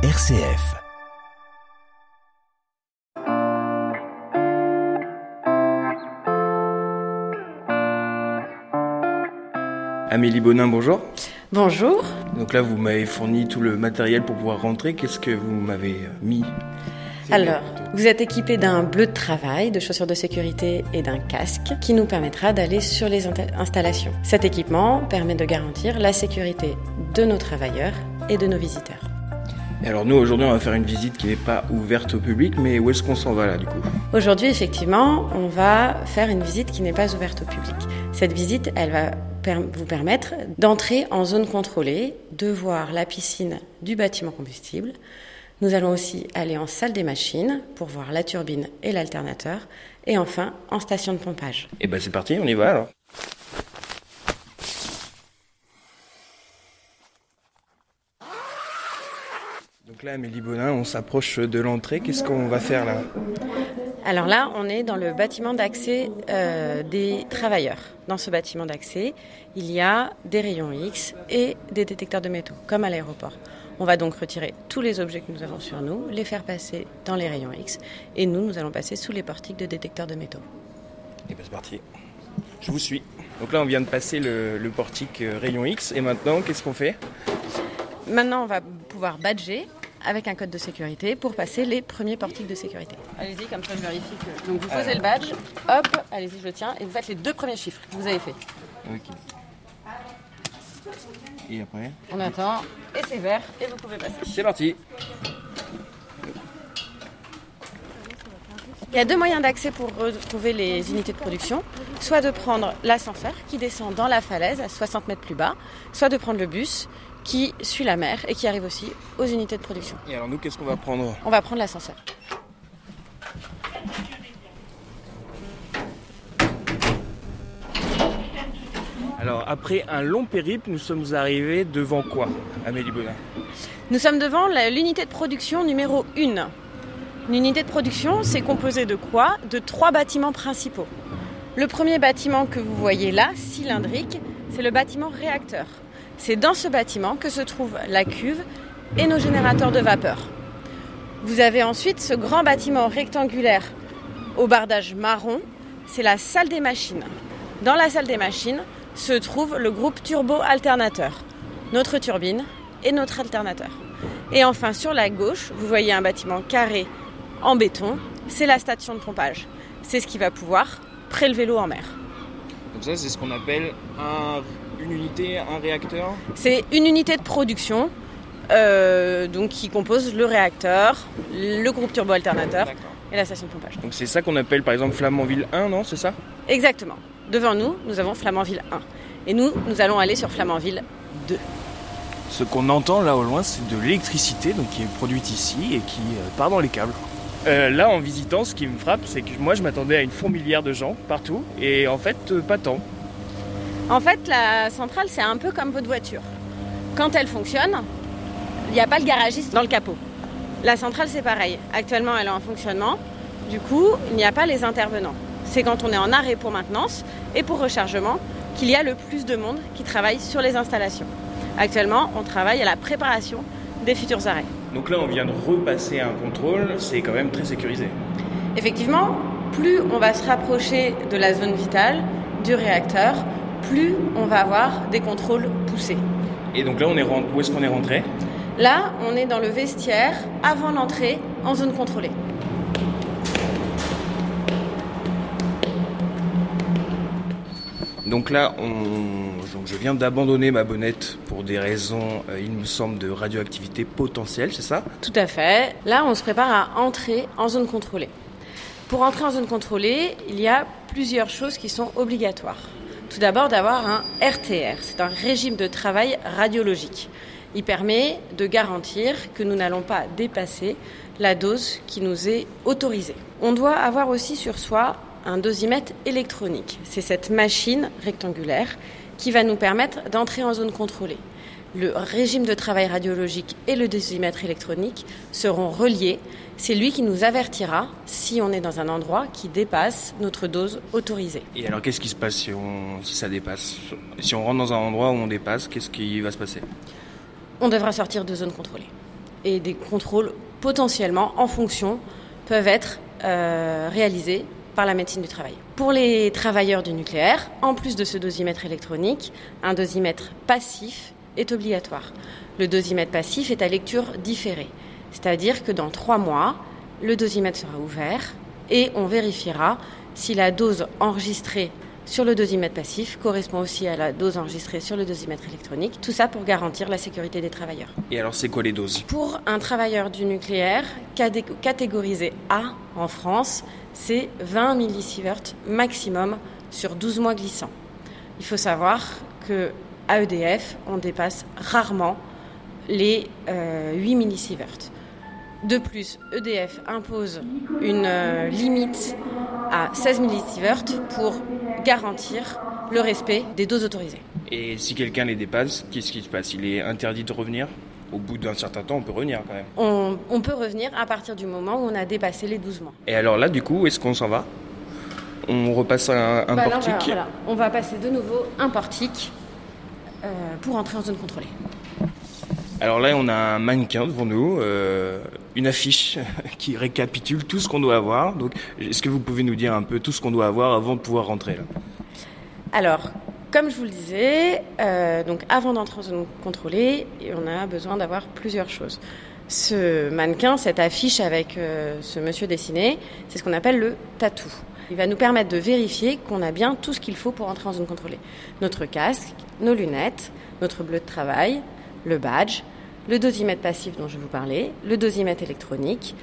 [0.00, 0.76] RCF.
[10.08, 11.00] Amélie Bonin, bonjour.
[11.52, 12.04] Bonjour.
[12.36, 14.94] Donc là, vous m'avez fourni tout le matériel pour pouvoir rentrer.
[14.94, 16.44] Qu'est-ce que vous m'avez euh, mis?
[17.32, 17.62] Alors,
[17.92, 21.92] vous êtes équipé d'un bleu de travail, de chaussures de sécurité et d'un casque qui
[21.92, 24.12] nous permettra d'aller sur les installations.
[24.22, 26.76] Cet équipement permet de garantir la sécurité
[27.16, 27.94] de nos travailleurs
[28.28, 29.07] et de nos visiteurs.
[29.86, 32.78] Alors nous, aujourd'hui, on va faire une visite qui n'est pas ouverte au public, mais
[32.78, 33.78] où est-ce qu'on s'en va là, du coup?
[34.12, 37.74] Aujourd'hui, effectivement, on va faire une visite qui n'est pas ouverte au public.
[38.12, 39.10] Cette visite, elle va
[39.56, 44.92] vous permettre d'entrer en zone contrôlée, de voir la piscine du bâtiment combustible.
[45.60, 49.68] Nous allons aussi aller en salle des machines pour voir la turbine et l'alternateur,
[50.06, 51.68] et enfin en station de pompage.
[51.80, 52.88] Et eh ben c'est parti, on y va alors.
[59.98, 61.98] Donc là, Amélie Bonin, on s'approche de l'entrée.
[61.98, 63.02] Qu'est-ce qu'on va faire là?
[64.04, 67.80] Alors là, on est dans le bâtiment d'accès euh, des travailleurs.
[68.06, 69.12] Dans ce bâtiment d'accès,
[69.56, 73.32] il y a des rayons X et des détecteurs de métaux, comme à l'aéroport.
[73.80, 76.86] On va donc retirer tous les objets que nous avons sur nous, les faire passer
[77.04, 77.78] dans les rayons X,
[78.14, 80.38] et nous, nous allons passer sous les portiques de détecteurs de métaux.
[81.28, 81.80] Et bien c'est parti.
[82.60, 83.02] Je vous suis.
[83.40, 86.62] Donc là, on vient de passer le, le portique euh, rayon X, et maintenant, qu'est-ce
[86.62, 86.94] qu'on fait?
[88.06, 89.66] Maintenant, on va pouvoir badger
[90.04, 92.96] avec un code de sécurité pour passer les premiers portiques de sécurité.
[93.18, 94.46] Allez-y, comme ça je vérifie que.
[94.46, 95.32] Donc vous posez le badge,
[95.68, 98.18] hop, allez-y, je le tiens, et vous faites les deux premiers chiffres que vous avez
[98.18, 98.34] fait.
[98.90, 99.00] Ok.
[101.50, 102.62] Et après On attend,
[102.96, 104.14] et c'est vert, et vous pouvez passer.
[104.26, 104.74] C'est parti
[108.90, 111.62] Il y a deux moyens d'accès pour retrouver les unités de production.
[112.00, 115.56] Soit de prendre l'ascenseur qui descend dans la falaise à 60 mètres plus bas,
[115.92, 116.88] soit de prendre le bus
[117.24, 119.96] qui suit la mer et qui arrive aussi aux unités de production.
[120.08, 121.96] Et alors nous, qu'est-ce qu'on va prendre On va prendre l'ascenseur.
[129.20, 132.28] Alors après un long périple, nous sommes arrivés devant quoi,
[132.66, 133.12] Amélie Bonin?
[133.90, 136.48] Nous sommes devant l'unité de production numéro 1.
[137.28, 139.36] L'unité de production, c'est composé de quoi?
[139.50, 140.86] De trois bâtiments principaux.
[141.56, 145.66] Le premier bâtiment que vous voyez là, cylindrique, c'est le bâtiment réacteur.
[146.18, 148.42] C'est dans ce bâtiment que se trouve la cuve
[148.96, 150.18] et nos générateurs de vapeur.
[151.22, 153.64] Vous avez ensuite ce grand bâtiment rectangulaire
[154.36, 155.40] au bardage marron,
[155.86, 157.04] c'est la salle des machines.
[157.62, 158.60] Dans la salle des machines
[158.94, 161.12] se trouve le groupe turbo-alternateur,
[161.72, 162.44] notre turbine
[162.84, 163.70] et notre alternateur.
[164.32, 166.86] Et enfin, sur la gauche, vous voyez un bâtiment carré
[167.42, 167.98] en béton,
[168.28, 169.46] c'est la station de pompage.
[169.82, 170.80] C'est ce qui va pouvoir
[171.10, 171.84] prélever l'eau en mer.
[172.74, 174.42] Donc ça, c'est ce qu'on appelle un
[174.80, 177.90] une unité, un réacteur C'est une unité de production
[178.50, 180.96] euh, donc qui compose le réacteur,
[181.32, 182.68] le groupe turbo-alternateur
[183.12, 183.78] et la station de pompage.
[183.82, 186.14] Donc c'est ça qu'on appelle par exemple Flamanville 1, non C'est ça?
[186.48, 186.96] Exactement.
[187.30, 188.80] Devant nous, nous avons Flamanville 1.
[189.26, 190.82] Et nous, nous allons aller sur Flamanville
[191.28, 191.36] 2.
[192.30, 195.80] Ce qu'on entend là au loin, c'est de l'électricité donc qui est produite ici et
[195.80, 196.92] qui euh, part dans les câbles.
[197.46, 200.10] Euh, là, en visitant, ce qui me frappe, c'est que moi, je m'attendais à une
[200.10, 202.80] fourmilière de gens partout, et en fait, pas tant.
[203.90, 206.20] En fait, la centrale, c'est un peu comme votre voiture.
[206.94, 207.74] Quand elle fonctionne,
[208.68, 209.96] il n'y a pas le garagiste dans le capot.
[210.62, 211.58] La centrale, c'est pareil.
[211.72, 212.98] Actuellement, elle est en fonctionnement.
[213.48, 215.14] Du coup, il n'y a pas les intervenants.
[215.46, 217.02] C'est quand on est en arrêt pour maintenance
[217.34, 218.18] et pour rechargement
[218.56, 221.06] qu'il y a le plus de monde qui travaille sur les installations.
[221.58, 223.42] Actuellement, on travaille à la préparation
[223.86, 224.44] des futurs arrêts.
[224.74, 227.88] Donc là, on vient de repasser un contrôle, c'est quand même très sécurisé.
[228.54, 229.16] Effectivement,
[229.52, 232.02] plus on va se rapprocher de la zone vitale,
[232.44, 233.14] du réacteur,
[233.68, 235.96] plus on va avoir des contrôles poussés.
[236.54, 238.02] Et donc là, on est où est-ce qu'on est rentré?
[238.58, 242.10] Là, on est dans le vestiaire avant l'entrée en zone contrôlée.
[248.06, 249.66] Donc là, on...
[249.66, 254.50] je viens d'abandonner ma bonnette pour des raisons, euh, il me semble, de radioactivité potentielle,
[254.52, 254.82] c'est ça?
[255.02, 255.76] Tout à fait.
[255.84, 258.08] Là, on se prépare à entrer en zone contrôlée.
[258.88, 262.62] Pour entrer en zone contrôlée, il y a plusieurs choses qui sont obligatoires.
[263.10, 267.08] Tout d'abord d'avoir un RTR, c'est un régime de travail radiologique.
[267.54, 270.76] Il permet de garantir que nous n'allons pas dépasser
[271.18, 273.16] la dose qui nous est autorisée.
[273.40, 276.78] On doit avoir aussi sur soi un dosimètre électronique.
[276.84, 278.76] C'est cette machine rectangulaire
[279.16, 281.18] qui va nous permettre d'entrer en zone contrôlée.
[281.78, 286.18] Le régime de travail radiologique et le dosimètre électronique seront reliés
[286.56, 290.80] c'est lui qui nous avertira si on est dans un endroit qui dépasse notre dose
[290.92, 291.44] autorisée.
[291.54, 293.76] Et alors qu'est-ce qui se passe si, on, si ça dépasse?
[294.18, 296.60] Si on rentre dans un endroit où on dépasse, qu'est-ce qui va se passer?
[297.60, 298.88] On devra sortir de zone contrôlée.
[299.44, 302.00] et des contrôles potentiellement en fonction
[302.46, 304.44] peuvent être euh, réalisés
[304.74, 305.54] par la médecine du travail.
[305.76, 309.32] Pour les travailleurs du nucléaire, en plus de ce dosimètre électronique,
[309.62, 312.12] un dosimètre passif est obligatoire.
[312.58, 314.68] Le dosimètre passif est à lecture différée,
[315.12, 316.56] c'est-à-dire que dans trois mois,
[317.02, 318.34] le dosimètre sera ouvert
[318.70, 319.78] et on vérifiera
[320.14, 321.70] si la dose enregistrée
[322.04, 326.00] sur le dosimètre passif correspond aussi à la dose enregistrée sur le dosimètre électronique.
[326.00, 327.90] Tout ça pour garantir la sécurité des travailleurs.
[328.10, 329.02] Et alors, c'est quoi les doses?
[329.02, 330.84] Pour un travailleur du nucléaire,
[331.60, 333.62] catégorisé A en France,
[333.92, 336.38] c'est 20 millisieverts maximum
[336.70, 337.70] sur 12 mois glissants.
[338.40, 339.06] Il faut savoir
[339.46, 339.70] que
[340.08, 342.16] à EDF, on dépasse rarement
[342.88, 344.90] les 8 euh, millisieverts.
[345.64, 347.42] De plus, EDF impose
[347.80, 349.16] une euh, limite
[349.70, 350.84] à 16 millisieverts
[351.14, 351.34] pour
[351.84, 352.60] garantir
[352.90, 354.22] le respect des doses autorisées.
[354.50, 356.54] Et si quelqu'un les dépasse, qu'est-ce qui se passe?
[356.54, 357.68] Il est interdit de revenir?
[358.10, 360.16] Au bout d'un certain temps, on peut revenir quand même.
[360.30, 362.92] On, peut revenir à partir du moment où on a dépassé les 12 mois.
[363.06, 364.46] Et alors là, du coup, est-ce qu'on s'en va?
[365.46, 367.12] On repasse un, un bah portique
[367.46, 369.30] On va passer de nouveau un portique
[370.24, 371.46] euh, pour entrer en zone contrôlée.
[372.80, 375.20] Alors là, on a un mannequin devant nous, euh,
[375.56, 376.18] une affiche
[376.58, 378.34] qui récapitule tout ce qu'on doit avoir.
[378.34, 380.94] Donc, est-ce que vous pouvez nous dire un peu tout ce qu'on doit avoir avant
[380.94, 381.62] de pouvoir rentrer là?
[382.72, 383.10] Alors,
[383.50, 387.96] comme je vous le disais, euh, donc avant d'entrer en zone contrôlée, on a besoin
[387.96, 389.00] d'avoir plusieurs choses.
[389.48, 392.98] Ce mannequin, cette affiche avec euh, ce monsieur dessiné,
[393.28, 394.50] c'est ce qu'on appelle le tatou.
[394.90, 397.68] Il va nous permettre de vérifier qu'on a bien tout ce qu'il faut pour entrer
[397.68, 398.18] en zone contrôlée.
[398.62, 400.32] Notre casque, nos lunettes,
[400.62, 401.60] notre bleu de travail,
[402.04, 402.62] le badge,
[403.08, 406.14] le dosimètre passif dont je vous parlais, le dosimètre électronique,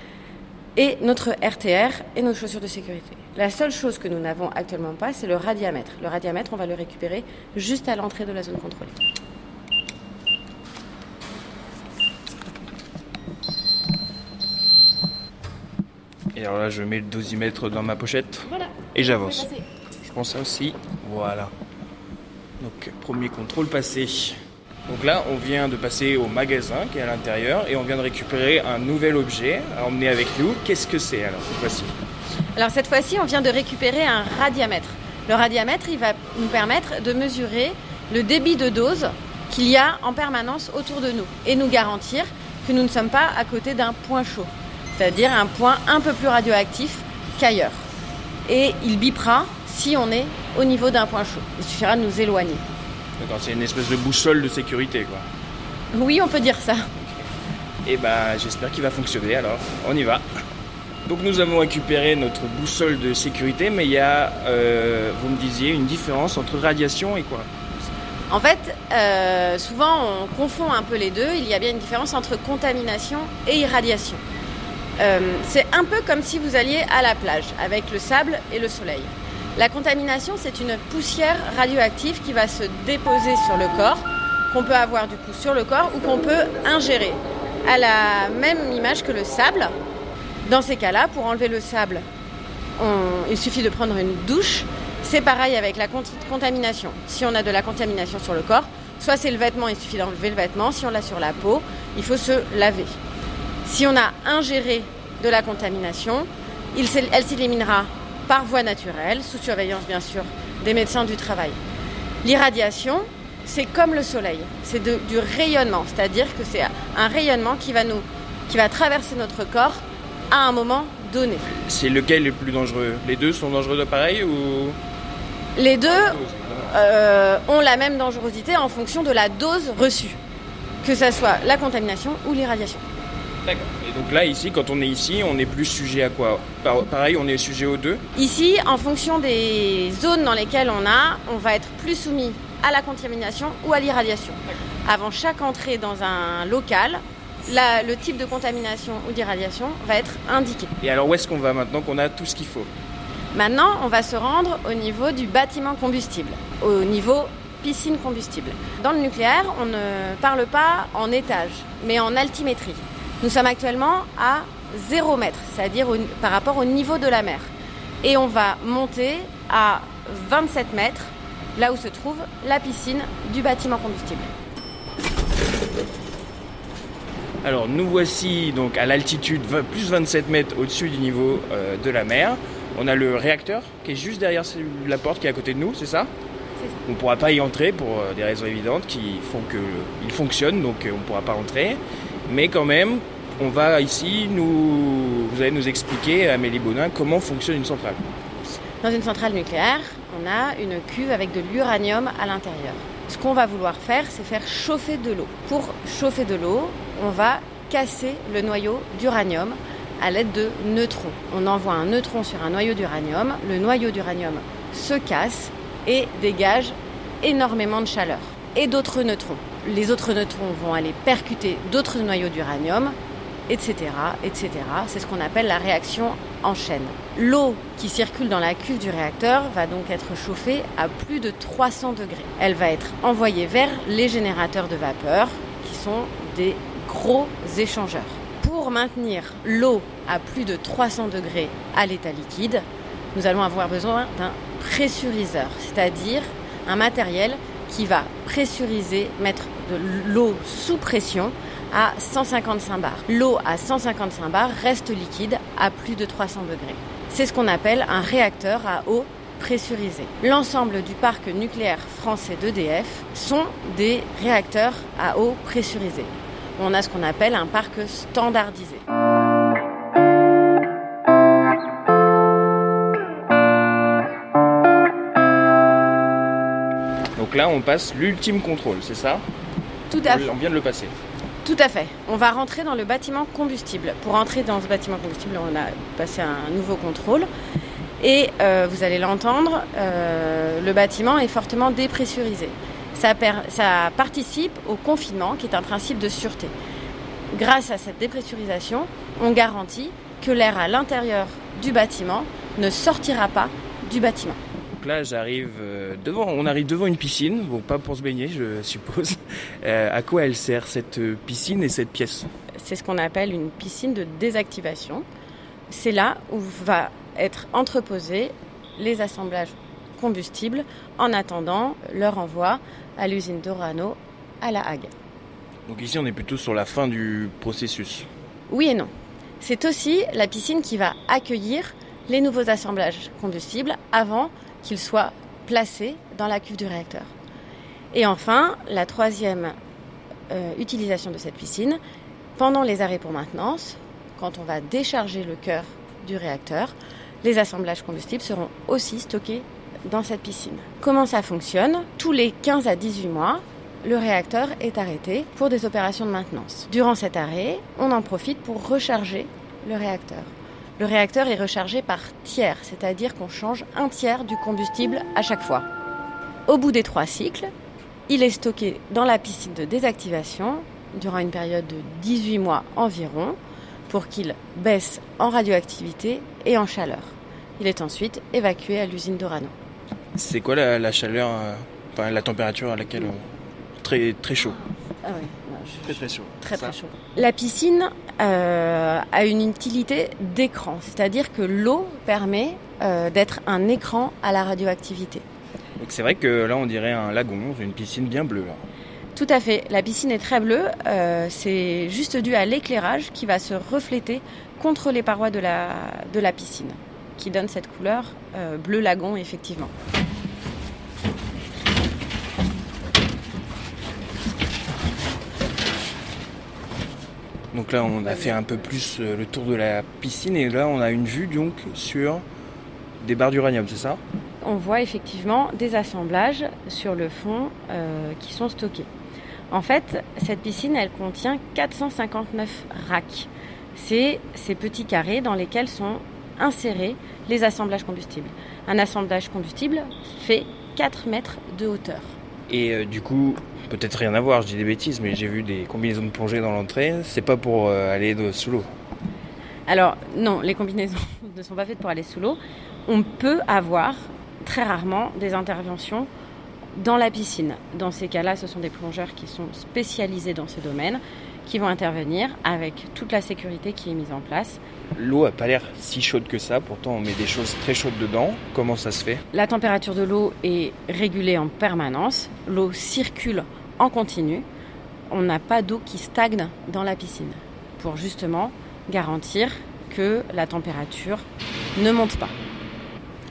[0.77, 3.15] et notre RTR et nos chaussures de sécurité.
[3.37, 5.91] La seule chose que nous n'avons actuellement pas, c'est le radiamètre.
[6.01, 7.23] Le radiamètre, on va le récupérer
[7.55, 8.91] juste à l'entrée de la zone contrôlée.
[16.35, 18.45] Et alors là, je mets le dosimètre dans ma pochette.
[18.49, 18.67] Voilà.
[18.95, 19.47] Et j'avance.
[20.03, 20.73] Je prends ça aussi.
[21.09, 21.49] Voilà.
[22.61, 24.07] Donc, premier contrôle passé.
[24.89, 27.97] Donc là, on vient de passer au magasin qui est à l'intérieur et on vient
[27.97, 30.53] de récupérer un nouvel objet à emmener avec nous.
[30.63, 31.83] Qu'est-ce que c'est alors cette fois-ci?
[32.55, 34.89] Alors cette fois-ci, on vient de récupérer un radiamètre.
[35.27, 37.71] Le radiamètre, il va nous permettre de mesurer
[38.13, 39.09] le débit de dose
[39.49, 42.25] qu'il y a en permanence autour de nous et nous garantir
[42.67, 44.45] que nous ne sommes pas à côté d'un point chaud,
[44.97, 46.97] c'est-à-dire un point un peu plus radioactif
[47.39, 47.71] qu'ailleurs.
[48.49, 50.25] Et il bipera si on est
[50.57, 51.41] au niveau d'un point chaud.
[51.59, 52.55] Il suffira de nous éloigner.
[53.19, 55.17] D'accord, c'est une espèce de boussole de sécurité, quoi.
[55.95, 56.73] Oui, on peut dire ça.
[57.87, 59.59] Et eh ben, j'espère qu'il va fonctionner alors.
[59.87, 60.19] On y va.
[61.07, 65.37] Donc nous avons récupéré notre boussole de sécurité, mais il y a, euh, vous me
[65.37, 67.41] disiez, une différence entre radiation et quoi?
[68.31, 68.57] En fait,
[68.91, 71.35] euh, souvent on confond un peu les deux.
[71.35, 74.17] Il y a bien une différence entre contamination et irradiation.
[74.99, 78.59] Euh, c'est un peu comme si vous alliez à la plage avec le sable et
[78.59, 79.01] le soleil.
[79.57, 83.97] La contamination, c'est une poussière radioactive qui va se déposer sur le corps,
[84.53, 87.13] qu'on peut avoir du coup sur le corps ou qu'on peut ingérer.
[87.69, 89.69] À la même image que le sable,
[90.49, 92.01] dans ces cas-là, pour enlever le sable,
[93.29, 94.63] il suffit de prendre une douche.
[95.03, 95.87] C'est pareil avec la
[96.29, 96.91] contamination.
[97.07, 98.65] Si on a de la contamination sur le corps,
[98.99, 100.71] soit c'est le vêtement, il suffit d'enlever le vêtement.
[100.71, 101.61] Si on l'a sur la peau,
[101.97, 102.85] il faut se laver.
[103.67, 104.83] Si on a ingéré
[105.23, 106.25] de la contamination,
[106.77, 107.85] elle s'éliminera
[108.27, 110.23] par voie naturelle, sous surveillance bien sûr
[110.63, 111.51] des médecins du travail.
[112.25, 113.01] L'irradiation,
[113.45, 116.61] c'est comme le soleil, c'est du rayonnement, c'est-à-dire que c'est
[116.97, 118.01] un rayonnement qui va, nous,
[118.49, 119.75] qui va traverser notre corps
[120.31, 121.37] à un moment donné.
[121.67, 122.95] C'est lequel le plus dangereux?
[123.07, 124.71] Les deux sont dangereux de pareil ou?
[125.57, 125.89] Les deux
[126.75, 130.15] euh, ont la même dangerosité en fonction de la dose reçue,
[130.85, 132.79] que ce soit la contamination ou l'irradiation.
[133.45, 133.63] D'accord.
[133.87, 136.39] Et donc là, ici, quand on est ici, on est plus sujet à quoi
[136.89, 141.17] Pareil, on est sujet aux deux Ici, en fonction des zones dans lesquelles on a,
[141.31, 142.31] on va être plus soumis
[142.63, 144.33] à la contamination ou à l'irradiation.
[144.89, 146.99] Avant chaque entrée dans un local,
[147.49, 150.67] le type de contamination ou d'irradiation va être indiqué.
[150.81, 152.65] Et alors où est-ce qu'on va maintenant qu'on a tout ce qu'il faut
[153.35, 156.31] Maintenant, on va se rendre au niveau du bâtiment combustible,
[156.63, 157.25] au niveau
[157.63, 158.49] piscine combustible.
[158.81, 161.51] Dans le nucléaire, on ne parle pas en étage,
[161.85, 162.75] mais en altimétrie.
[163.23, 164.41] Nous sommes actuellement à
[164.89, 165.87] 0 mètre, c'est-à-dire
[166.21, 167.39] par rapport au niveau de la mer.
[168.03, 169.13] Et on va monter
[169.49, 169.81] à
[170.29, 171.05] 27 mètres,
[171.57, 172.99] là où se trouve la piscine
[173.33, 174.21] du bâtiment combustible.
[177.45, 179.41] Alors nous voici donc à l'altitude
[179.71, 182.35] plus 27 mètres au-dessus du niveau euh, de la mer.
[182.77, 184.43] On a le réacteur qui est juste derrière
[184.87, 186.05] la porte qui est à côté de nous, c'est ça?
[186.87, 190.61] On ne pourra pas y entrer pour euh, des raisons évidentes qui font qu'il fonctionne,
[190.61, 191.77] donc euh, on ne pourra pas entrer.
[192.31, 192.99] Mais quand même,
[193.39, 197.93] on va ici nous, vous allez nous expliquer, Amélie Bonin, comment fonctionne une centrale.
[198.83, 199.81] Dans une centrale nucléaire,
[200.19, 202.73] on a une cuve avec de l'uranium à l'intérieur.
[203.07, 205.27] Ce qu'on va vouloir faire, c'est faire chauffer de l'eau.
[205.49, 206.69] Pour chauffer de l'eau,
[207.03, 207.39] on va
[207.69, 209.49] casser le noyau d'uranium
[210.01, 211.11] à l'aide de neutrons.
[211.35, 214.33] On envoie un neutron sur un noyau d'uranium, le noyau d'uranium
[214.73, 215.51] se casse
[215.87, 216.73] et dégage
[217.23, 218.19] énormément de chaleur
[218.55, 219.37] et d'autres neutrons.
[219.67, 222.91] Les autres neutrons vont aller percuter d'autres noyaux d'uranium,
[223.49, 223.75] etc.,
[224.23, 224.51] etc.
[224.85, 226.11] C'est ce qu'on appelle la réaction
[226.43, 226.85] en chaîne.
[227.17, 231.31] L'eau qui circule dans la cuve du réacteur va donc être chauffée à plus de
[231.31, 232.25] 300 degrés.
[232.39, 235.29] Elle va être envoyée vers les générateurs de vapeur,
[235.67, 236.03] qui sont
[236.35, 236.55] des
[236.87, 238.01] gros échangeurs.
[238.43, 242.61] Pour maintenir l'eau à plus de 300 degrés à l'état liquide,
[243.15, 246.21] nous allons avoir besoin d'un pressuriseur, c'est-à-dire
[246.67, 247.35] un matériel
[247.69, 251.31] qui va pressuriser, mettre de l'eau sous pression
[251.73, 252.91] à 155 bars.
[253.09, 256.75] L'eau à 155 bars reste liquide à plus de 300 degrés.
[257.09, 259.05] C'est ce qu'on appelle un réacteur à eau
[259.39, 260.07] pressurisée.
[260.23, 263.43] L'ensemble du parc nucléaire français d'EDF sont
[263.77, 266.05] des réacteurs à eau pressurisée.
[266.61, 268.77] On a ce qu'on appelle un parc standardisé.
[277.17, 279.19] Donc là, on passe l'ultime contrôle, c'est ça?
[279.89, 280.29] Tout à fait.
[280.29, 280.87] On vient de le passer.
[281.45, 281.87] Tout à fait.
[282.09, 283.93] On va rentrer dans le bâtiment combustible.
[284.01, 285.65] Pour entrer dans ce bâtiment combustible, on a
[285.97, 287.25] passé un nouveau contrôle.
[288.03, 292.49] Et euh, vous allez l'entendre, euh, le bâtiment est fortement dépressurisé.
[292.95, 293.13] Ça,
[293.49, 296.47] ça, participe au confinement, qui est un principe de sûreté.
[297.37, 298.87] Grâce à cette dépressurisation,
[299.21, 301.27] on garantit que l'air à l'intérieur
[301.61, 302.23] du bâtiment
[302.57, 303.49] ne sortira pas
[303.91, 304.35] du bâtiment
[304.85, 308.61] là, j'arrive euh, devant, on arrive devant une piscine, bon, pas pour se baigner, je
[308.61, 309.17] suppose.
[309.63, 312.25] Euh, à quoi elle sert cette piscine et cette pièce?
[312.57, 315.03] C'est ce qu'on appelle une piscine de désactivation.
[315.69, 318.31] C'est là où va être entreposés
[318.79, 319.49] les assemblages
[319.99, 320.63] combustibles
[320.97, 322.59] en attendant leur envoi
[322.97, 323.95] à l'usine d'Orano
[324.41, 324.87] à La Hague.
[325.67, 328.05] Donc ici, on est plutôt sur la fin du processus.
[328.51, 328.87] Oui et non.
[329.39, 331.73] C'est aussi la piscine qui va accueillir
[332.09, 334.29] les nouveaux assemblages combustibles avant
[334.63, 335.11] qu'il soit
[335.47, 337.03] placé dans la cuve du réacteur.
[337.93, 339.53] Et enfin, la troisième
[340.31, 341.79] euh, utilisation de cette piscine,
[342.37, 343.77] pendant les arrêts pour maintenance,
[344.19, 345.63] quand on va décharger le cœur
[346.07, 346.73] du réacteur,
[347.23, 349.41] les assemblages combustibles seront aussi stockés
[349.89, 350.57] dans cette piscine.
[350.81, 351.83] Comment ça fonctionne?
[351.97, 353.39] Tous les 15 à 18 mois,
[353.85, 356.67] le réacteur est arrêté pour des opérations de maintenance.
[356.71, 359.27] Durant cet arrêt, on en profite pour recharger
[359.67, 360.23] le réacteur.
[360.77, 365.41] Le réacteur est rechargé par tiers, c'est-à-dire qu'on change un tiers du combustible à chaque
[365.41, 365.63] fois.
[366.49, 367.47] Au bout des trois cycles,
[368.09, 370.55] il est stocké dans la piscine de désactivation
[370.99, 373.35] durant une période de 18 mois environ
[373.87, 376.99] pour qu'il baisse en radioactivité et en chaleur.
[377.61, 379.47] Il est ensuite évacué à l'usine d'Orano.
[380.15, 381.29] C'est quoi la, chaleur,
[381.97, 383.05] euh, la température à laquelle
[383.81, 384.53] très très chaud?
[385.05, 385.25] Ah oui,
[385.83, 386.23] Très très chaud.
[386.41, 386.87] Très très chaud.
[387.17, 387.89] La piscine
[388.21, 394.43] euh, a une utilité d'écran, c'est-à-dire que l'eau permet euh, d'être un écran à la
[394.43, 395.21] radioactivité.
[395.79, 398.45] Donc c'est vrai que là on dirait un lagon, une piscine bien bleue.
[399.15, 403.25] Tout à fait, la piscine est très bleue, euh, c'est juste dû à l'éclairage qui
[403.25, 404.21] va se refléter
[404.61, 405.69] contre les parois de la,
[406.13, 406.71] de la piscine,
[407.17, 408.13] qui donne cette couleur
[408.63, 409.69] bleu lagon effectivement.
[417.55, 420.49] Donc là, on a fait un peu plus euh, le tour de la piscine et
[420.49, 422.19] là, on a une vue donc sur
[423.07, 423.97] des barres d'uranium, c'est ça?
[424.43, 428.85] On voit effectivement des assemblages sur le fond euh, qui sont stockés.
[429.51, 433.27] En fait, cette piscine, elle contient 459 racks.
[433.75, 435.99] C'est ces petits carrés dans lesquels sont
[436.39, 436.95] insérés
[437.29, 438.29] les assemblages combustibles.
[438.67, 439.81] Un assemblage combustible
[440.21, 440.43] fait
[440.75, 442.01] 4 mètres de hauteur.
[442.51, 443.35] Et euh, du coup,
[443.69, 446.39] peut-être rien à voir, je dis des bêtises, mais j'ai vu des combinaisons de plongée
[446.41, 446.93] dans l'entrée.
[447.03, 448.63] C'est pas pour euh, aller sous l'eau.
[449.67, 450.97] Alors non, les combinaisons
[451.37, 452.37] ne sont pas faites pour aller sous l'eau.
[452.87, 453.95] On peut avoir
[454.45, 456.07] très rarement des interventions
[456.83, 457.55] dans la piscine.
[457.77, 460.99] Dans ces cas-là, ce sont des plongeurs qui sont spécialisés dans ce domaine
[461.45, 464.59] qui vont intervenir avec toute la sécurité qui est mise en place.
[464.97, 467.97] L'eau n'a pas l'air si chaude que ça, pourtant on met des choses très chaudes
[467.99, 468.33] dedans.
[468.53, 469.17] Comment ça se fait?
[469.33, 473.43] La température de l'eau est régulée en permanence, l'eau circule
[473.79, 474.41] en continu.
[475.11, 477.31] On n'a pas d'eau qui stagne dans la piscine
[477.79, 478.51] pour justement
[478.89, 479.51] garantir
[479.95, 481.19] que la température
[481.77, 482.29] ne monte pas.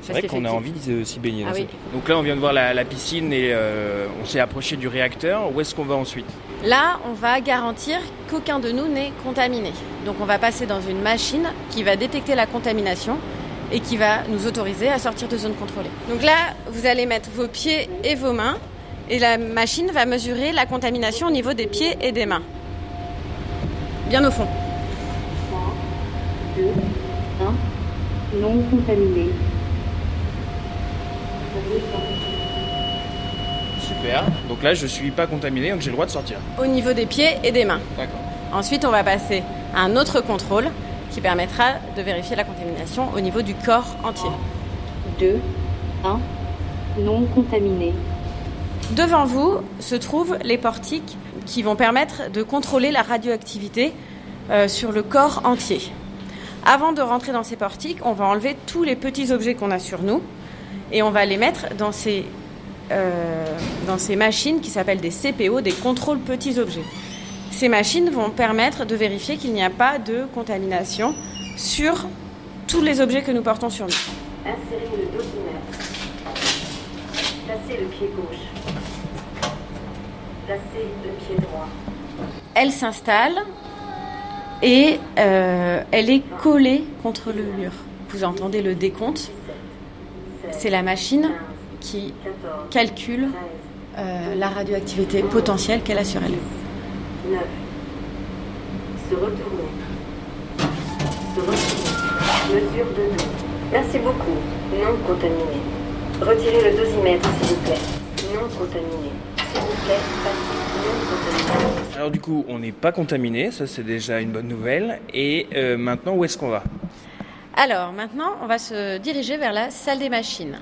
[0.04, 1.46] C'est vrai qu'on a envie de s'y baigner.
[1.48, 1.56] Ah
[1.94, 5.54] Donc là, on vient de voir la, piscine et euh, on s'est approché du réacteur.
[5.54, 6.26] Où est-ce qu'on va ensuite?
[6.62, 7.96] Là, on va garantir
[8.30, 9.72] qu'aucun de nous n'est contaminé.
[10.04, 13.16] Donc on va passer dans une machine qui va détecter la contamination
[13.72, 15.90] et qui va nous autoriser à sortir de zone contrôlée.
[16.10, 18.58] Donc là, vous allez mettre vos pieds et vos mains
[19.08, 22.42] et la machine va mesurer la contamination au niveau des pieds et des mains.
[24.10, 24.46] Bien au fond.
[25.50, 25.74] 3,
[26.58, 26.62] 2,
[28.36, 29.30] 1, non contaminé.
[33.80, 34.24] Super.
[34.48, 36.38] Donc là, je suis pas contaminé, donc j'ai le droit de sortir.
[36.60, 37.80] Au niveau des pieds et des mains.
[37.96, 38.20] D'accord.
[38.52, 39.42] Ensuite, on va passer
[39.74, 40.68] à un autre contrôle
[41.10, 44.30] qui permettra de vérifier la contamination au niveau du corps entier.
[45.18, 45.40] 2,
[46.04, 46.20] 1,
[47.00, 47.92] non contaminé.
[48.96, 53.92] Devant vous se trouvent les portiques qui vont permettre de contrôler la radioactivité
[54.50, 55.80] euh, sur le corps entier.
[56.66, 59.78] Avant de rentrer dans ces portiques, on va enlever tous les petits objets qu'on a
[59.78, 60.22] sur nous
[60.94, 62.24] et on va les mettre dans ces,
[62.90, 63.44] euh,
[63.86, 66.84] dans ces machines qui s'appellent des CPO, des contrôles petits objets.
[67.50, 71.14] Ces machines vont permettre de vérifier qu'il n'y a pas de contamination
[71.56, 72.06] sur
[72.68, 73.92] tous les objets que nous portons sur nous.
[74.46, 75.64] Insérez le dosimètre.
[77.46, 79.50] Placez le pied gauche.
[80.46, 81.68] Placez le pied droit.
[82.54, 83.34] Elle s'installe
[84.62, 87.72] et euh, elle est collée contre le mur.
[88.10, 89.32] Vous entendez le décompte.
[90.58, 91.30] C'est la machine
[91.80, 93.32] qui 14, calcule 13,
[93.98, 96.32] euh, la radioactivité potentielle qu'elle a sur elle.
[97.30, 97.40] 9.
[99.10, 99.68] Se retourner.
[100.58, 102.54] Se retourner.
[102.54, 103.24] Mesure de dos.
[103.72, 104.38] Merci beaucoup.
[104.72, 105.60] Non contaminé.
[106.20, 107.78] Retirez le dosimètre, s'il vous plaît.
[108.34, 109.10] Non contaminé.
[109.36, 110.56] S'il vous plaît, passez.
[110.78, 111.96] Non contaminé.
[111.96, 115.00] Alors du coup, on n'est pas contaminé, ça c'est déjà une bonne nouvelle.
[115.12, 116.62] Et euh, maintenant, où est-ce qu'on va?
[117.56, 120.58] Alors maintenant, on va se diriger vers la salle des machines.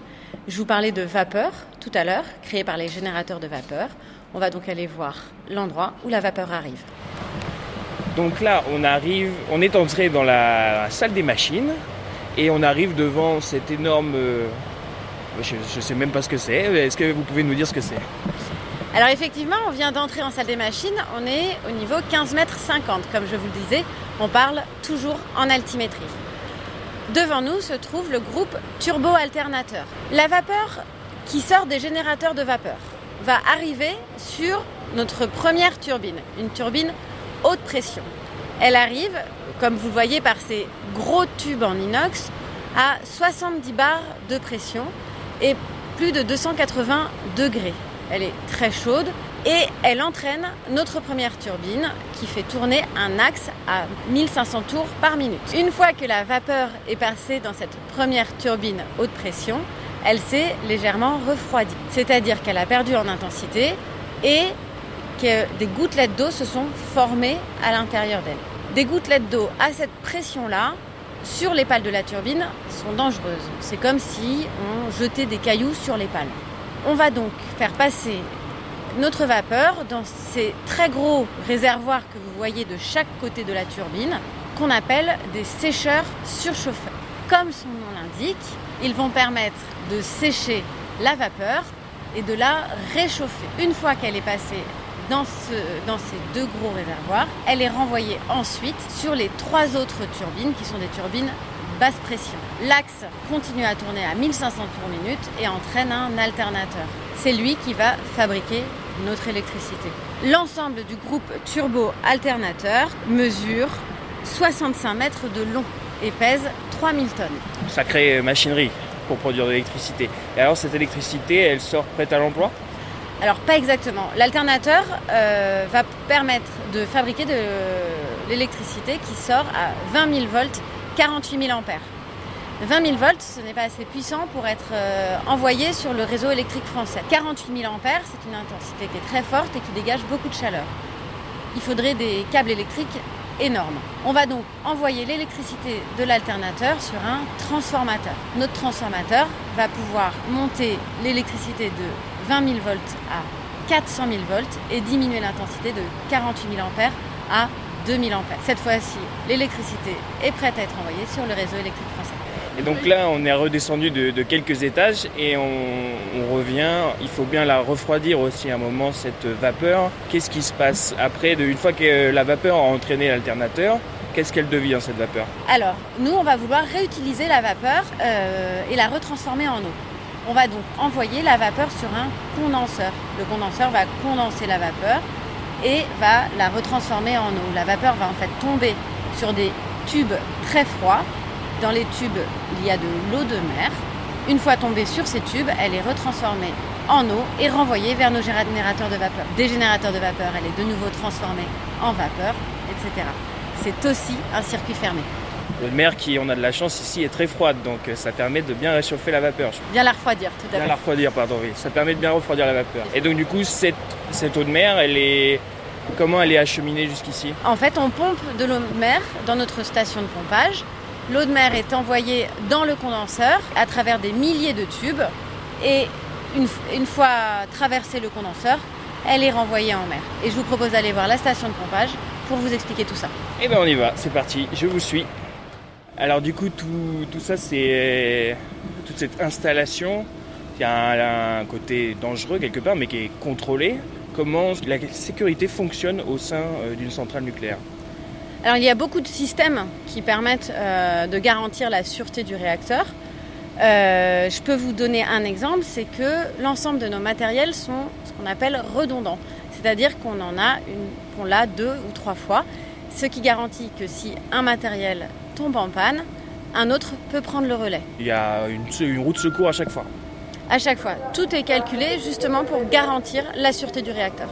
[0.47, 3.89] Je vous parlais de vapeur tout à l'heure, créée par les générateurs de vapeur.
[4.35, 5.17] On va donc aller voir
[5.51, 6.81] l'endroit où la vapeur arrive.
[8.17, 11.73] Donc là, on arrive, on est entré dans la salle des machines
[12.37, 14.13] et on arrive devant cette énorme.
[14.15, 14.47] euh,
[15.41, 16.57] je, je sais même pas ce que c'est.
[16.57, 18.01] Est-ce que vous pouvez nous dire ce que c'est?
[18.95, 22.59] Alors effectivement, on vient d'entrer en salle des machines, on est au niveau 15 mètres
[22.59, 23.11] 50.
[23.11, 23.83] Comme je vous le disais,
[24.21, 26.05] on parle toujours en altimétrie.
[27.15, 29.85] Devant nous se trouve le groupe turbo-alternateur.
[30.13, 30.83] La vapeur
[31.27, 32.79] qui sort des générateurs de vapeur
[33.25, 34.65] va arriver sur
[34.97, 36.91] notre première turbine, une turbine
[37.45, 38.03] haute pression.
[38.63, 39.15] Elle arrive,
[39.61, 42.31] comme vous voyez par ces gros tubes en inox,
[42.79, 44.85] à 70 bars de pression
[45.43, 45.55] et
[45.99, 47.75] plus de 280 degrés.
[48.11, 49.09] Elle est très chaude
[49.45, 55.17] et elle entraîne notre première turbine qui fait tourner un axe à 1500 tours par
[55.17, 55.41] minute.
[55.57, 59.59] Une fois que la vapeur est passée dans cette première turbine haute pression,
[60.05, 61.75] elle s'est légèrement refroidie.
[61.91, 63.75] C'est-à-dire qu'elle a perdu en intensité
[64.23, 64.43] et
[65.21, 68.37] que des gouttelettes d'eau se sont formées à l'intérieur d'elle.
[68.75, 70.75] Des gouttelettes d'eau à cette pression-là,
[71.25, 73.51] sur les pales de la turbine, sont dangereuses.
[73.61, 76.27] C'est comme si on jetait des cailloux sur les pales.
[76.87, 78.19] On va donc faire passer
[78.99, 83.65] notre vapeur dans ces très gros réservoirs que vous voyez de chaque côté de la
[83.65, 84.19] turbine,
[84.59, 86.93] qu'on appelle des sécheurs surchauffeurs.
[87.29, 88.37] Comme son nom l'indique,
[88.83, 89.57] ils vont permettre
[89.91, 90.63] de sécher
[91.01, 91.65] la vapeur
[92.15, 93.47] et de la réchauffer.
[93.59, 94.63] Une fois qu'elle est passée
[95.09, 95.25] dans,
[95.87, 100.65] dans ces deux gros réservoirs, elle est renvoyée ensuite sur les trois autres turbines qui
[100.65, 101.31] sont des turbines
[101.81, 102.39] basse pression.
[102.65, 106.87] L'axe continue à tourner à 1500 tours minute et entraîne un alternateur.
[107.17, 108.63] C'est lui qui va fabriquer
[109.07, 109.89] notre électricité.
[110.25, 113.69] L'ensemble du groupe turbo-alternateur mesure
[114.25, 115.65] 65 mètres de long
[116.03, 117.27] et pèse 3000 tonnes.
[117.69, 118.71] Sacrée machinerie
[119.09, 120.09] pour produire de l'électricité.
[120.37, 122.51] Et alors cette électricité, elle sort prête à l'emploi?
[123.23, 124.09] Alors pas exactement.
[124.17, 127.39] L'alternateur euh, va permettre de fabriquer de
[128.29, 130.61] l'électricité qui sort à 20 000 volts,
[130.97, 131.81] 48 000 ampères.
[132.63, 136.31] 20 000 volts, ce n'est pas assez puissant pour être euh, envoyé sur le réseau
[136.31, 137.03] électrique français.
[137.11, 140.35] 48 000 ampères, c'est une intensité qui est très forte et qui dégage beaucoup de
[140.35, 140.63] chaleur.
[141.57, 143.01] Il faudrait des câbles électriques
[143.41, 143.75] énormes.
[144.07, 148.15] On va donc envoyer l'électricité de l'alternateur sur un transformateur.
[148.37, 153.23] Notre transformateur va pouvoir monter l'électricité de 20 000 volts à
[153.69, 156.93] 400 000 volts et diminuer l'intensité de 48 000 ampères
[157.29, 157.49] à
[157.87, 158.39] 2000 ampères.
[158.45, 158.99] Cette fois-ci,
[159.29, 162.22] l'électricité est prête à être envoyée sur le réseau électrique français.
[162.59, 166.95] Et donc là, on est redescendu de, quelques étages et on, revient.
[167.01, 169.91] Il faut bien la refroidir aussi un moment, cette vapeur.
[170.11, 173.79] Qu'est-ce qui se passe après Une fois que la vapeur a entraîné l'alternateur,
[174.15, 175.27] qu'est-ce qu'elle devient cette vapeur?
[175.49, 179.75] Alors, nous, on va vouloir réutiliser la vapeur euh, et la retransformer en eau.
[180.29, 182.09] On va donc envoyer la vapeur sur un
[182.41, 182.93] condenseur.
[183.19, 185.01] Le condenseur va condenser la vapeur
[185.65, 187.55] et va la retransformer en eau.
[187.55, 188.75] La vapeur va en fait tomber
[189.19, 189.51] sur des
[189.87, 190.15] tubes
[190.47, 191.03] très froids.
[191.63, 192.11] Dans les tubes,
[192.61, 193.71] il y a de l'eau de mer.
[194.29, 196.53] Une fois tombée sur ces tubes, elle est retransformée
[196.89, 199.25] en eau et renvoyée vers nos générateurs de vapeur.
[199.37, 201.47] Des générateurs de vapeur, elle est de nouveau transformée
[201.81, 202.35] en vapeur,
[202.71, 203.07] etc.
[203.63, 205.01] C'est aussi un circuit fermé.
[205.63, 208.11] La mer qui, on a de la chance ici, est très froide, donc euh, ça
[208.11, 209.53] permet de bien réchauffer la vapeur.
[209.73, 210.69] Bien la refroidir, tout à Bien fait.
[210.69, 211.51] la refroidir, pardon, oui.
[211.55, 212.85] Ça permet de bien refroidir la vapeur.
[212.95, 213.75] Et donc du coup, cette,
[214.11, 215.39] cette eau de mer, elle est...
[215.99, 217.35] Comment elle est acheminée jusqu'ici?
[217.45, 220.65] En fait, on pompe de l'eau de mer dans notre station de pompage.
[221.13, 225.03] L'eau de mer est envoyée dans le condenseur à travers des milliers de tubes
[225.63, 225.87] et
[226.35, 227.09] une, une fois
[227.53, 228.59] traversé le condenseur,
[229.07, 230.01] elle est renvoyée en mer.
[230.25, 231.91] Et je vous propose d'aller voir la station de pompage
[232.29, 233.09] pour vous expliquer tout ça.
[233.43, 235.05] Eh ben on y va, c'est parti, je vous suis.
[235.99, 238.35] Alors du coup, tout, tout ça, c'est...
[238.87, 240.07] Toute cette installation,
[240.59, 243.77] y a un, un côté dangereux quelque part, mais qui est contrôlé.
[244.17, 247.59] Comment la sécurité fonctionne au sein euh, d'une centrale nucléaire?
[248.45, 252.35] Alors il y a beaucoup de systèmes qui permettent euh, de garantir la sûreté du
[252.35, 252.87] réacteur.
[253.61, 258.13] Euh, je peux vous donner un exemple, c'est que l'ensemble de nos matériels sont ce
[258.13, 259.19] qu'on appelle redondants,
[259.53, 262.45] c'est-à-dire qu'on en a une, qu'on l'a deux ou trois fois,
[262.97, 266.03] ce qui garantit que si un matériel tombe en panne,
[266.55, 267.83] un autre peut prendre le relais.
[268.01, 269.85] Il y a une, une roue de secours à chaque fois.
[270.51, 274.29] À chaque fois, tout est calculé justement pour garantir la sûreté du réacteur.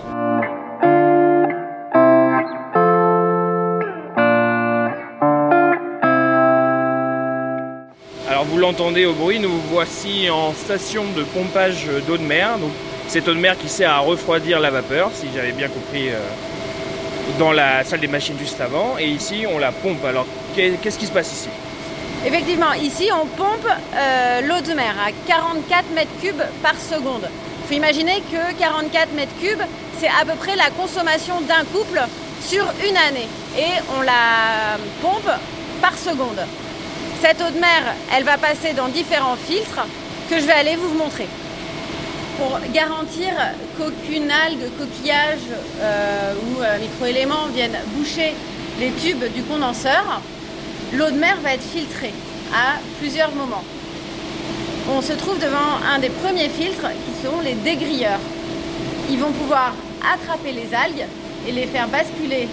[8.61, 12.59] L'entendez au bruit, nous voici en station de pompage d'eau de mer.
[12.59, 12.71] Donc
[13.09, 16.19] cette eau de mer qui sert à refroidir la vapeur, si j'avais bien compris, euh,
[17.39, 18.97] dans la salle des machines juste avant.
[18.99, 20.05] Et ici on la pompe.
[20.05, 21.49] Alors qu'est- qu'est-ce qui se passe ici?
[22.27, 27.29] Effectivement, ici on pompe euh, l'eau de mer à 44 mètres cubes par seconde.
[27.65, 29.63] Il faut imaginer que 44 mètres cubes,
[29.99, 32.01] c'est à peu près la consommation d'un couple
[32.45, 33.29] sur une année.
[33.59, 35.31] Et on la pompe
[35.81, 36.41] par seconde.
[37.23, 37.83] Cette eau de mer,
[38.17, 39.87] elle va passer dans différents filtres
[40.31, 41.29] que je vais aller vous montrer.
[42.39, 43.29] Pour garantir
[43.77, 45.41] qu'aucune algue, coquillage
[45.83, 48.33] euh, ou euh, microélément viennent boucher
[48.79, 50.23] les tubes du condenseur,
[50.95, 52.15] l'eau de mer va être filtrée
[52.55, 53.65] à plusieurs moments.
[54.91, 58.21] On se trouve devant un des premiers filtres qui sont les dégrilleurs.
[59.11, 59.75] Ils vont pouvoir
[60.15, 61.07] attraper les algues
[61.47, 62.49] et les faire basculer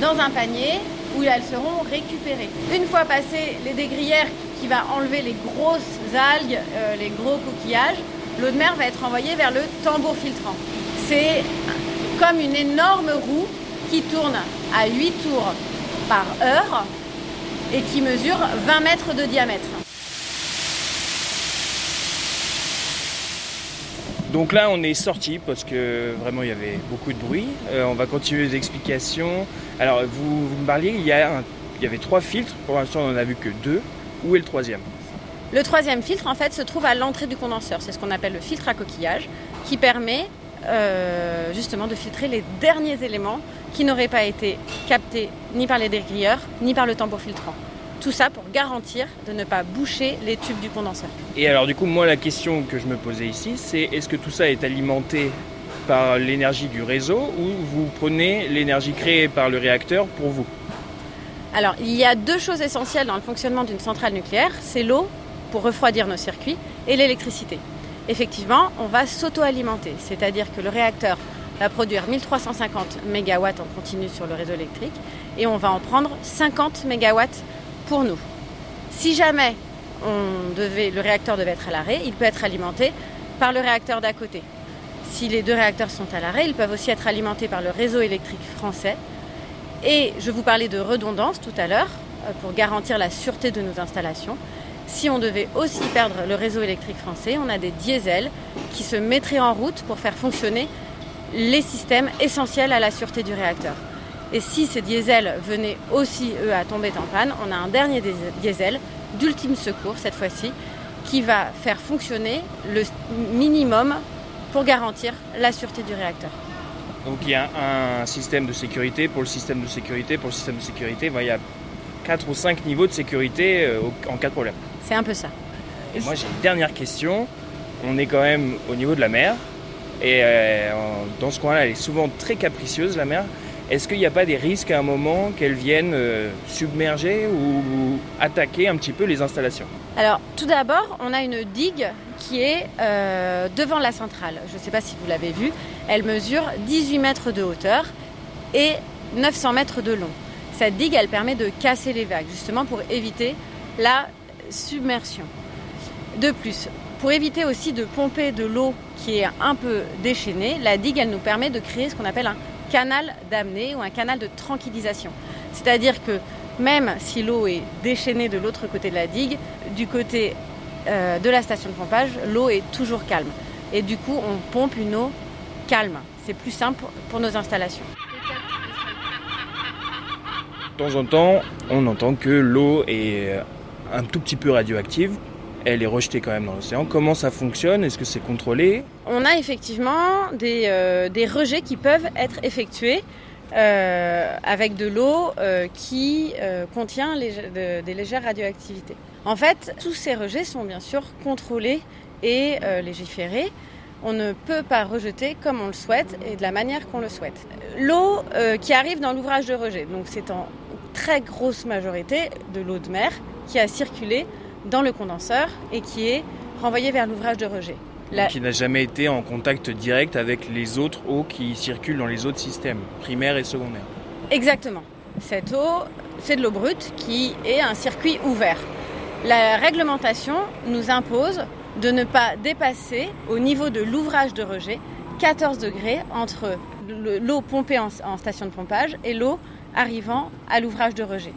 [0.00, 0.78] dans un panier
[1.16, 2.48] où elles seront récupérées.
[2.74, 4.26] Une fois passé les dégrilleurs
[4.60, 7.98] qui va enlever les grosses algues, euh, les gros coquillages,
[8.40, 10.54] l'eau de mer va être envoyée vers le tambour filtrant.
[11.08, 11.42] C'est
[12.18, 13.46] comme une énorme roue
[13.90, 14.36] qui tourne
[14.74, 15.52] à 8 tours
[16.08, 16.84] par heure
[17.74, 19.81] et qui mesure 20 mètres de diamètre.
[24.32, 27.48] Donc là, on est sorti parce que vraiment il y avait beaucoup de bruit.
[27.70, 29.46] Euh, on va continuer les explications.
[29.78, 32.54] Alors, vous, me parliez, il y avait trois filtres.
[32.66, 33.82] Pour l'instant, on n'en a vu que deux.
[34.24, 34.80] Où est le troisième?
[35.52, 37.82] Le troisième filtre, en fait, se trouve à l'entrée du condenseur.
[37.82, 39.28] C'est ce qu'on appelle le filtre à coquillage,
[39.66, 40.26] qui permet
[40.64, 43.40] euh, justement de filtrer les derniers éléments
[43.74, 44.56] qui n'auraient pas été
[44.88, 47.54] captés ni par les dégrilleurs, ni par le tambour filtrant.
[48.02, 51.08] Tout ça pour garantir de ne pas boucher les tubes du condenseur.
[51.36, 54.16] Et alors, du coup, moi, la question que je me posais ici, c'est est-ce que
[54.16, 55.30] tout ça est alimenté
[55.86, 60.46] par l'énergie du réseau ou vous prenez l'énergie créée par le réacteur pour vous?
[61.54, 65.06] Alors, il y a deux choses essentielles dans le fonctionnement d'une centrale nucléaire, c'est l'eau
[65.52, 66.56] pour refroidir nos circuits
[66.88, 67.60] et l'électricité.
[68.08, 71.18] Effectivement, on va s'auto-alimenter, c'est-à-dire que le réacteur
[71.60, 74.94] va produire 1350 MW en continu sur le réseau électrique
[75.38, 77.20] et on va en prendre 50 MW
[77.92, 78.16] pour nous.
[78.90, 79.54] Si jamais
[80.56, 82.90] le réacteur devait être à l'arrêt, il peut être alimenté
[83.38, 84.42] par le réacteur d'à côté.
[85.10, 88.00] Si les deux réacteurs sont à l'arrêt, ils peuvent aussi être alimentés par le réseau
[88.00, 88.96] électrique français
[89.84, 91.90] et je vous parlais de redondance tout à l'heure
[92.24, 94.38] euh, pour garantir la sûreté de nos installations.
[94.86, 98.30] Si on devait aussi perdre le réseau électrique français, on a des diesels
[98.72, 100.66] qui se mettraient en route pour faire fonctionner
[101.34, 103.74] les systèmes essentiels à la sûreté du réacteur.
[104.32, 108.02] Et si ces diesels venaient aussi, eux, à tomber en panne, on a un dernier
[108.40, 108.80] diesel
[109.18, 110.52] d'ultime secours, cette fois-ci,
[111.04, 112.40] qui va faire fonctionner
[112.72, 112.82] le
[113.34, 113.94] minimum
[114.52, 116.30] pour garantir la sûreté du réacteur.
[117.04, 117.48] Donc il y a
[118.00, 121.10] un système de sécurité pour le système de sécurité pour le système de sécurité.
[121.10, 121.38] Enfin, il y a
[122.04, 124.54] 4 ou 5 niveaux de sécurité euh, en cas de problème.
[124.84, 125.28] C'est un peu ça.
[125.94, 127.26] Et moi j'ai une dernière question.
[127.84, 129.34] On est quand même au niveau de la mer.
[130.00, 130.72] Et euh,
[131.20, 133.24] dans ce coin-là, elle est souvent très capricieuse, la mer.
[133.70, 137.58] Est-ce qu'il n'y a pas des risques à un moment qu'elle vienne euh, submerger ou,
[137.58, 139.66] ou attaquer un petit peu les installations?
[139.96, 144.34] Alors, tout d'abord, on a une digue qui est euh, devant la centrale.
[144.48, 145.52] Je ne sais pas si vous l'avez vue.
[145.88, 147.86] Elle mesure 18 mètres de hauteur
[148.54, 148.72] et
[149.16, 150.10] 900 mètres de long.
[150.54, 153.34] Cette digue, elle permet de casser les vagues, justement pour éviter
[153.78, 154.06] la
[154.50, 155.24] submersion.
[156.20, 156.68] De plus,
[157.00, 161.10] pour éviter aussi de pomper de l'eau qui est un peu déchaînée, la digue, elle
[161.10, 162.36] nous permet de créer ce qu'on appelle un
[162.72, 165.10] canal d'amener ou un canal de tranquillisation.
[165.52, 166.18] C'est-à-dire que
[166.58, 169.36] même si l'eau est déchaînée de l'autre côté de la digue,
[169.76, 170.34] du côté
[170.86, 173.28] euh, de la station de pompage, l'eau est toujours calme.
[173.72, 175.10] Et du coup, on pompe une eau
[175.68, 175.98] calme.
[176.24, 177.84] C'est plus simple pour nos installations.
[180.78, 183.38] De temps en temps, on entend que l'eau est
[183.92, 185.16] un tout petit peu radioactive.
[185.64, 186.84] Elle est rejetée quand même dans l'océan.
[186.84, 187.84] Comment ça fonctionne?
[187.84, 188.82] Est-ce que c'est contrôlé?
[189.06, 193.02] On a effectivement des, euh, rejets qui peuvent être effectués
[193.54, 196.34] euh, avec de l'eau euh, qui
[196.74, 198.96] contient des légères radioactivités.
[199.24, 201.80] En fait, tous ces rejets sont bien sûr contrôlés
[202.24, 203.52] et légiférés.
[204.04, 207.08] On ne peut pas rejeter comme on le souhaite et de la manière qu'on le
[207.08, 207.46] souhaite.
[207.78, 208.22] L'eau
[208.60, 210.48] qui arrive dans l'ouvrage de rejet, donc c'est en
[210.92, 213.12] très grosse majorité de l'eau de mer
[213.46, 214.26] qui a circulé
[214.64, 216.24] dans le condenseur et qui est
[216.60, 217.76] renvoyée vers l'ouvrage de rejet.
[218.12, 218.26] La...
[218.26, 222.26] Qui n'a jamais été en contact direct avec les autres eaux qui circulent dans les
[222.26, 223.86] autres systèmes, primaires et secondaires.
[224.30, 224.82] Exactement.
[225.20, 225.84] Cette eau,
[226.18, 228.58] c'est de l'eau brute qui est un circuit ouvert.
[229.24, 231.42] La réglementation nous impose
[231.80, 234.78] de ne pas dépasser au niveau de l'ouvrage de rejet
[235.20, 239.38] 14 degrés entre l'eau pompée en, station de pompage et l'eau
[239.74, 241.32] arrivant à l'ouvrage de rejet.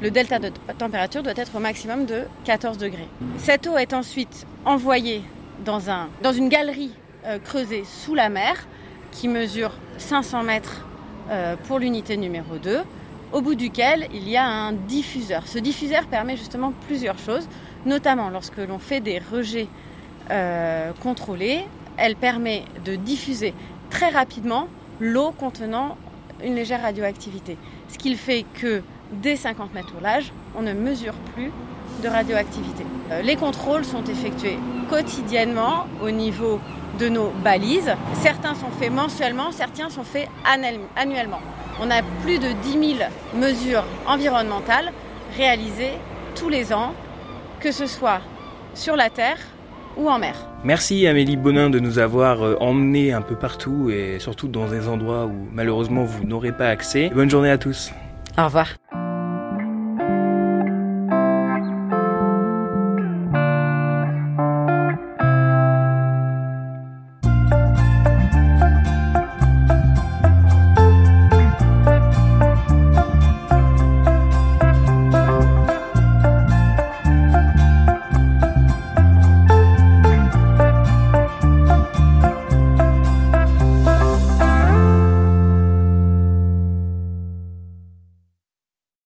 [0.00, 3.08] Le delta de température doit être au maximum de 14 degrés.
[3.36, 5.22] Cette eau est ensuite envoyée
[5.64, 6.92] dans, un, dans une galerie
[7.26, 8.68] euh, creusée sous la mer
[9.10, 10.86] qui mesure 500 mètres
[11.30, 12.78] euh, pour l'unité numéro 2,
[13.32, 15.48] au bout duquel il y a un diffuseur.
[15.48, 17.48] Ce diffuseur permet justement plusieurs choses,
[17.84, 19.66] notamment lorsque l'on fait des rejets
[20.30, 21.64] euh, contrôlés,
[21.96, 23.52] elle permet de diffuser
[23.90, 24.68] très rapidement
[25.00, 25.96] l'eau contenant
[26.44, 27.56] une légère radioactivité.
[27.88, 28.82] Ce qui fait que
[29.12, 31.52] dès 50 mètres au large, on ne mesure plus
[32.02, 32.84] de radioactivité.
[33.10, 36.60] Euh, les contrôles sont effectués quotidiennement au niveau
[36.98, 37.92] de nos balises.
[38.14, 40.28] Certains sont faits mensuellement, certains sont faits
[40.96, 41.40] annuellement.
[41.80, 44.92] On a plus de 10 000 mesures environnementales
[45.36, 45.92] réalisées
[46.34, 46.92] tous les ans,
[47.60, 48.20] que ce soit
[48.74, 49.38] sur la terre
[49.96, 50.34] ou en mer.
[50.64, 54.88] Merci Amélie Bonin de nous avoir euh, emmenés un peu partout et surtout dans des
[54.88, 57.10] endroits où malheureusement vous n'aurez pas accès.
[57.14, 57.92] Bonne journée à tous.
[58.36, 58.68] Au revoir.